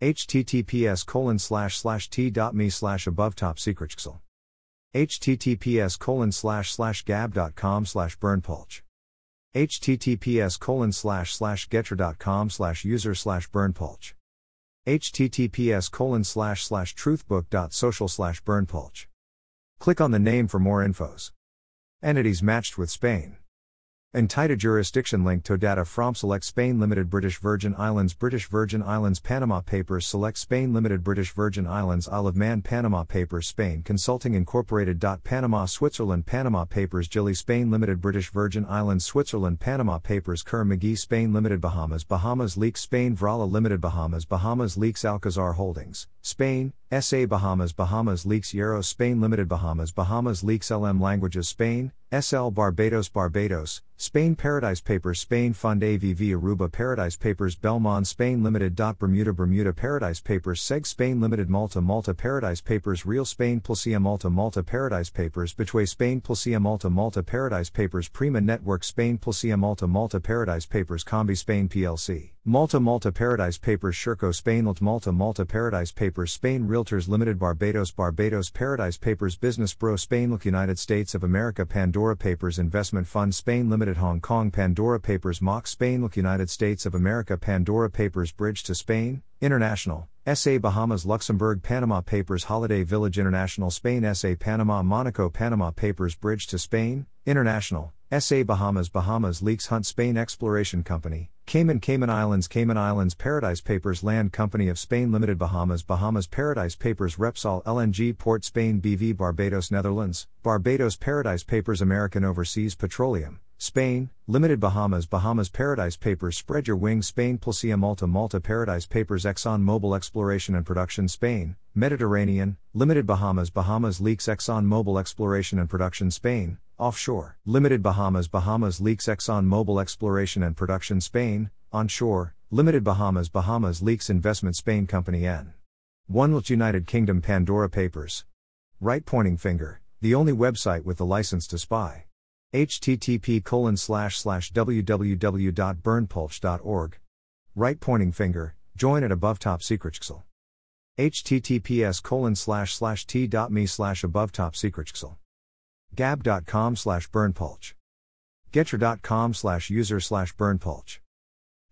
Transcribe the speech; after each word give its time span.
Https 0.00 1.04
colon 1.04 1.38
slash 1.38 1.76
slash 1.76 2.08
t.me 2.08 2.70
slash 2.70 3.06
above 3.06 3.34
top 3.34 3.58
secret 3.58 3.94
https 4.94 5.98
colon 5.98 6.32
slash 6.32 6.72
slash 6.72 7.02
gab.com 7.02 7.84
slash 7.84 8.18
berndpulch 8.18 8.80
https 9.54 10.58
colon 10.58 10.92
slash 10.92 11.34
slash 11.34 11.68
getter.com 11.68 12.48
slash 12.48 12.84
user 12.84 13.14
slash 13.14 13.50
berndpulch 13.50 14.14
https 14.86 15.90
colon 15.90 16.24
slash 16.24 16.64
slash 16.64 16.94
truthbook.social 16.94 18.08
slash 18.08 18.42
berndpulch 18.42 19.06
click 19.78 20.00
on 20.00 20.10
the 20.12 20.18
name 20.18 20.48
for 20.48 20.58
more 20.58 20.82
infos. 20.82 21.30
Entities 22.02 22.42
matched 22.42 22.78
with 22.78 22.90
spain 22.90 23.36
Entita 24.12 24.58
jurisdiction 24.58 25.22
link 25.22 25.44
to 25.44 25.56
data 25.56 25.84
from 25.84 26.16
Select 26.16 26.44
Spain 26.44 26.80
Limited 26.80 27.08
British 27.08 27.38
Virgin 27.38 27.76
Islands 27.78 28.12
British 28.12 28.48
Virgin 28.48 28.82
Islands 28.82 29.20
Panama 29.20 29.60
Papers 29.60 30.04
Select 30.04 30.36
Spain 30.36 30.72
Limited 30.72 31.04
British 31.04 31.32
Virgin 31.32 31.64
Islands 31.64 32.08
Isle 32.08 32.26
of 32.26 32.34
Man 32.34 32.60
Panama 32.60 33.04
Papers 33.04 33.46
Spain 33.46 33.84
Consulting 33.84 34.34
Incorporated. 34.34 35.00
Panama 35.22 35.64
Switzerland 35.64 36.26
Panama 36.26 36.64
Papers 36.64 37.06
Gilly 37.06 37.34
Spain 37.34 37.70
Limited 37.70 38.00
British 38.00 38.32
Virgin 38.32 38.66
Islands 38.68 39.04
Switzerland 39.04 39.60
Panama 39.60 39.98
Papers 39.98 40.42
Kerr 40.42 40.64
McGee 40.64 40.98
Spain 40.98 41.32
Limited 41.32 41.60
Bahamas 41.60 42.02
Bahamas 42.02 42.56
Leaks 42.56 42.80
Spain 42.80 43.16
Vrala 43.16 43.48
Limited 43.48 43.80
Bahamas 43.80 44.24
Bahamas 44.24 44.76
Leaks 44.76 45.04
Alcazar 45.04 45.52
Holdings 45.52 46.08
Spain 46.22 46.72
SA 46.92 47.24
Bahamas 47.24 47.72
Bahamas 47.72 48.26
Leaks 48.26 48.52
Euro 48.52 48.82
Spain 48.82 49.20
Limited 49.20 49.48
Bahamas 49.48 49.90
Bahamas 49.90 50.44
Leaks 50.44 50.70
LM 50.70 51.00
Languages 51.00 51.48
Spain 51.48 51.92
SL 52.12 52.48
Barbados 52.50 53.08
Barbados 53.08 53.82
Spain 53.96 54.34
Paradise 54.34 54.80
Papers 54.80 55.20
Spain 55.20 55.52
Fund 55.52 55.82
AVV 55.82 56.34
Aruba 56.34 56.72
Paradise 56.72 57.16
Papers 57.16 57.54
Belmont 57.54 58.06
Spain 58.06 58.42
Limited. 58.42 58.74
Bermuda 58.74 59.32
Bermuda 59.32 59.72
Paradise 59.72 60.20
Papers 60.20 60.60
Seg 60.60 60.84
Spain 60.86 61.20
Limited 61.20 61.48
Malta 61.48 61.80
Malta 61.80 62.12
Paradise 62.12 62.60
Papers 62.60 63.06
Real 63.06 63.24
Spain 63.24 63.60
Pulsia 63.60 64.00
Malta 64.00 64.28
Malta 64.28 64.62
Paradise 64.62 65.10
Papers 65.10 65.54
Betway 65.54 65.88
Spain 65.88 66.20
Pulsia 66.20 66.60
Malta 66.60 66.90
Malta 66.90 67.22
Paradise 67.22 67.70
Papers 67.70 68.08
Prima 68.08 68.40
Network 68.40 68.82
Spain 68.84 69.16
Pulsia 69.16 69.58
Malta 69.58 69.86
Malta 69.86 70.18
Paradise 70.18 70.66
Papers 70.66 71.04
Combi 71.04 71.36
Spain 71.36 71.68
PLC 71.68 72.30
Malta 72.46 72.80
Malta 72.80 73.12
Paradise 73.12 73.58
Papers 73.58 73.94
Sherco 73.94 74.34
Spain. 74.34 74.64
Malta 74.80 75.12
Malta 75.12 75.44
Paradise 75.44 75.92
Papers 75.92 76.32
Spain. 76.32 76.66
Realtors 76.66 77.06
Limited 77.06 77.38
Barbados 77.38 77.90
Barbados 77.90 78.48
Paradise 78.48 78.96
Papers 78.96 79.36
Business 79.36 79.74
Bro 79.74 79.96
Spain. 79.96 80.30
Look 80.30 80.46
United 80.46 80.78
States 80.78 81.14
of 81.14 81.22
America 81.22 81.66
Pandora 81.66 82.16
Papers 82.16 82.58
Investment 82.58 83.06
Fund 83.06 83.34
Spain. 83.34 83.68
Limited 83.68 83.98
Hong 83.98 84.22
Kong 84.22 84.50
Pandora 84.50 84.98
Papers 84.98 85.42
Mock 85.42 85.66
Spain. 85.66 86.00
Look 86.00 86.16
United 86.16 86.48
States 86.48 86.86
of 86.86 86.94
America 86.94 87.36
Pandora 87.36 87.90
Papers 87.90 88.32
Bridge 88.32 88.62
to 88.62 88.74
Spain. 88.74 89.22
International. 89.42 90.08
SA 90.32 90.56
Bahamas 90.56 91.04
Luxembourg 91.04 91.62
Panama 91.62 92.00
Papers 92.00 92.44
Holiday 92.44 92.84
Village 92.84 93.18
International 93.18 93.70
Spain. 93.70 94.14
SA 94.14 94.34
Panama 94.40 94.82
Monaco 94.82 95.28
Panama 95.28 95.70
Papers 95.72 96.14
Bridge 96.14 96.46
to 96.46 96.58
Spain. 96.58 97.04
International 97.26 97.92
SA 98.18 98.42
Bahamas 98.42 98.88
Bahamas 98.88 99.40
Leaks 99.40 99.68
Hunt 99.68 99.86
Spain 99.86 100.16
Exploration 100.16 100.82
Company, 100.82 101.30
Cayman 101.46 101.78
Cayman 101.78 102.10
Islands 102.10 102.48
Cayman 102.48 102.76
Islands 102.76 103.14
Paradise 103.14 103.60
Papers 103.60 104.02
Land 104.02 104.32
Company 104.32 104.68
of 104.68 104.80
Spain 104.80 105.12
Limited 105.12 105.38
Bahamas 105.38 105.84
Bahamas 105.84 106.26
Paradise 106.26 106.74
Papers 106.74 107.14
Repsol 107.14 107.62
LNG 107.62 108.18
Port 108.18 108.44
Spain 108.44 108.80
BV 108.80 109.16
Barbados 109.16 109.70
Netherlands, 109.70 110.26
Barbados 110.42 110.96
Paradise 110.96 111.44
Papers 111.44 111.80
American 111.80 112.24
Overseas 112.24 112.74
Petroleum, 112.74 113.38
Spain, 113.58 114.10
Limited 114.26 114.58
Bahamas 114.58 115.06
Bahamas 115.06 115.48
Paradise 115.48 115.96
Papers 115.96 116.36
Spread 116.36 116.66
Your 116.66 116.78
Wings 116.78 117.06
Spain 117.06 117.38
Pulsia 117.38 117.78
Malta 117.78 118.08
Malta 118.08 118.40
Paradise 118.40 118.86
Papers 118.86 119.22
Exxon 119.22 119.62
Mobil 119.62 119.94
Exploration 119.94 120.56
and 120.56 120.66
Production 120.66 121.06
Spain, 121.06 121.54
Mediterranean, 121.76 122.56
Limited 122.74 123.06
Bahamas 123.06 123.50
Bahamas 123.50 124.00
Leaks 124.00 124.26
Exxon 124.26 124.66
Mobil 124.66 124.98
Exploration 124.98 125.60
and 125.60 125.70
Production 125.70 126.10
Spain, 126.10 126.58
Offshore, 126.80 127.36
Limited 127.44 127.82
Bahamas 127.82 128.26
Bahamas 128.26 128.80
Leaks 128.80 129.04
Exxon 129.04 129.44
Mobil 129.44 129.82
Exploration 129.82 130.42
and 130.42 130.56
Production 130.56 131.02
Spain, 131.02 131.50
Onshore, 131.72 132.34
Limited 132.50 132.82
Bahamas 132.82 133.28
Bahamas 133.28 133.82
Leaks 133.82 134.08
Investment 134.08 134.56
Spain 134.56 134.86
Company 134.86 135.26
N. 135.26 135.52
One 136.06 136.42
United 136.46 136.86
Kingdom 136.86 137.20
Pandora 137.20 137.68
Papers. 137.68 138.24
Right 138.80 139.04
pointing 139.04 139.36
finger, 139.36 139.82
the 140.00 140.14
only 140.14 140.32
website 140.32 140.84
with 140.84 140.96
the 140.96 141.04
license 141.04 141.46
to 141.48 141.58
spy. 141.58 142.06
http 142.54 143.44
colon 143.44 143.76
slash 143.76 144.18
slash 144.18 144.50
www.berndpulch.org. 144.50 146.98
Right 147.54 147.78
pointing 147.78 148.12
finger, 148.12 148.54
join 148.74 149.04
at 149.04 149.12
above 149.12 149.38
top 149.38 149.62
secret 149.62 149.98
https 150.98 152.02
colon 152.02 152.34
slash 152.34 152.72
slash 152.72 153.06
t.me 153.06 153.66
slash 153.66 154.02
above 154.02 154.32
top 154.32 154.56
secret 154.56 154.88
gab.com 155.94 156.76
slash 156.76 157.10
berndpulch. 157.10 157.74
Getter.com 158.52 159.34
slash 159.34 159.68
user 159.70 160.00
slash 160.00 160.34
berndpulch. 160.34 160.98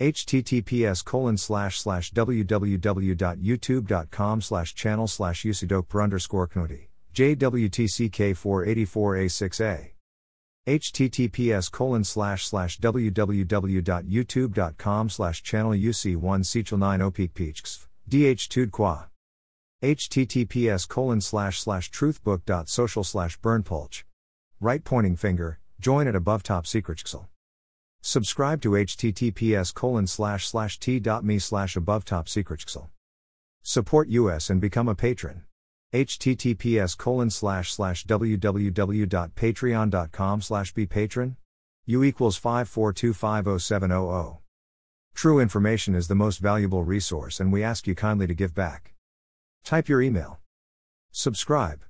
https 0.00 1.04
colon 1.04 1.36
slash 1.36 1.80
slash 1.80 2.12
www.youtube.com 2.12 4.40
slash 4.40 4.72
channel 4.74 5.08
slash 5.08 5.42
usidok 5.42 6.02
underscore 6.02 6.48
knuti. 6.48 6.86
JWTCK 7.14 8.36
484A6A. 8.36 9.90
https 10.68 11.72
colon 11.72 12.04
slash 12.04 12.46
slash 12.46 12.78
www.youtube.com 12.78 15.08
slash 15.08 15.42
channel 15.42 15.72
UC1 15.72 16.44
Sechel 16.44 16.78
9 16.78 17.00
Opik 17.00 17.32
Peachkv. 17.32 17.86
DH 18.08 18.70
Qua. 18.70 19.06
https 19.82 20.88
colon 20.88 21.20
slash 21.20 21.60
slash 21.60 21.90
truthbook.social 21.90 23.02
slash 23.02 23.40
berndpulch 23.40 24.04
right 24.60 24.82
pointing 24.82 25.16
finger, 25.16 25.60
join 25.80 26.08
at 26.08 26.16
above 26.16 26.42
top 26.42 26.66
secret 26.66 27.02
Subscribe 28.00 28.62
to 28.62 28.70
https 28.70 29.74
colon 29.74 30.06
slash 30.06 30.48
slash 30.48 30.78
t.me 30.78 31.38
slash 31.38 31.76
above 31.76 32.04
top 32.04 32.28
secret 32.28 32.64
Support 33.62 34.08
us 34.08 34.50
and 34.50 34.60
become 34.60 34.88
a 34.88 34.94
patron. 34.94 35.44
https 35.92 36.96
colon 36.96 37.30
slash 37.30 37.72
slash 37.72 38.06
www.patreon.com 38.06 40.41
slash 40.41 40.75
be 40.75 40.86
patron. 40.86 41.36
U 41.86 42.04
equals 42.04 42.40
542507000. 42.40 44.38
True 45.14 45.40
information 45.40 45.94
is 45.94 46.08
the 46.08 46.14
most 46.14 46.38
valuable 46.38 46.84
resource 46.84 47.40
and 47.40 47.52
we 47.52 47.62
ask 47.62 47.86
you 47.86 47.94
kindly 47.94 48.26
to 48.26 48.34
give 48.34 48.54
back. 48.54 48.94
Type 49.64 49.88
your 49.88 50.00
email. 50.00 50.40
Subscribe. 51.10 51.82